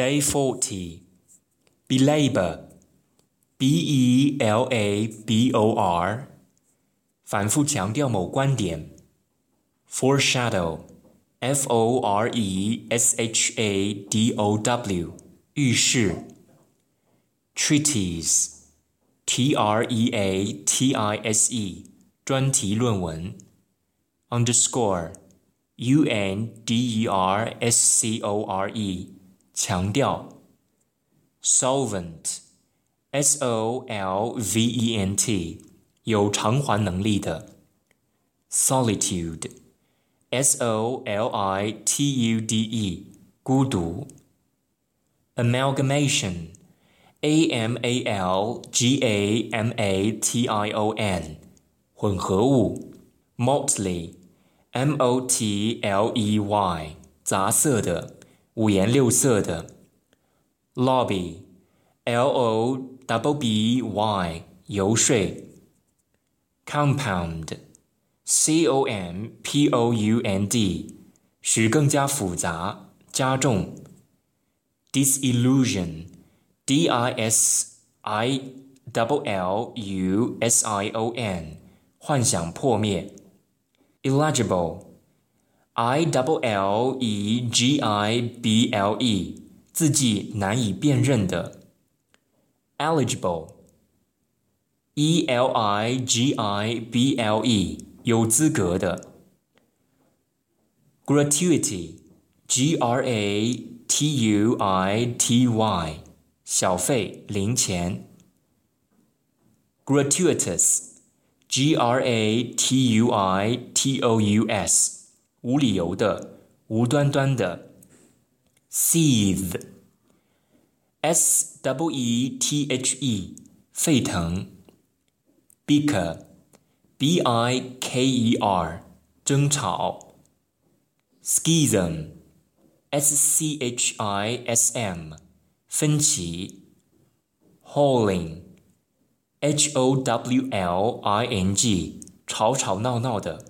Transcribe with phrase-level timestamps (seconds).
[0.00, 1.02] Day 40.
[1.88, 2.52] Belabor.
[3.58, 3.62] B
[4.02, 5.64] E L A B O
[6.04, 6.28] R.
[7.24, 8.94] 反复强调某观点。
[9.90, 10.86] Foreshadow.
[11.40, 14.32] F O R E S H A D
[17.62, 18.54] Treaties.
[19.36, 19.54] E
[20.14, 21.84] A T I S E.
[24.36, 25.12] Underscore,
[27.10, 29.14] R S C O R E.
[29.62, 30.30] 强调
[31.42, 35.62] ，solvent，s o l v e n t
[36.04, 37.56] 有偿还能力的
[38.50, 43.08] ，solitude，s o l i t u d e
[43.42, 44.08] 孤独
[45.34, 51.36] ，amalgamation，a m a l g a m a t i o n
[51.92, 52.94] 混合物
[53.36, 54.14] m o t l y
[54.72, 58.19] m o t l e y 杂色的。
[58.60, 59.70] 五颜六色的。
[60.74, 65.16] lobby，l o w b y，游说。
[66.66, 70.94] compound，c o m p o u n d，
[71.40, 73.74] 使更加复杂、加重。
[74.92, 78.42] disillusion，d i s i
[78.92, 81.56] double l u s i o n，
[81.96, 83.14] 幻想破灭。
[84.02, 84.89] illegible。
[85.82, 89.42] I w l e l e g i b l e
[89.72, 91.58] 字迹难以辨认的。
[92.76, 93.48] Eligible
[94.92, 99.10] e l i g i b l e 有资格的。
[101.06, 101.92] Gratuity
[102.46, 103.54] g r a
[103.88, 106.04] t u i t y
[106.44, 108.06] 小费零钱。
[109.86, 110.90] Gratuitous
[111.48, 114.99] g r a t u i t o u s
[115.42, 117.70] 无理由的、无端端的
[118.70, 119.58] ，seethe,
[121.00, 123.36] s w e t h e
[123.72, 124.46] 沸腾
[125.66, 126.26] ；bicker,
[126.98, 128.84] b i k e r
[129.24, 130.16] 争吵
[131.24, 132.08] ；schism,
[132.90, 135.16] s c h i s m
[135.66, 136.64] 分歧
[137.64, 138.42] ；howling,
[139.40, 143.49] h o w l i n g 吵吵闹闹的。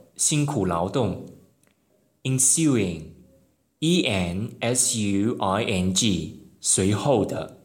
[0.21, 1.25] 辛苦劳动
[2.21, 7.60] ，ensuing，e n s u i n g，随后的。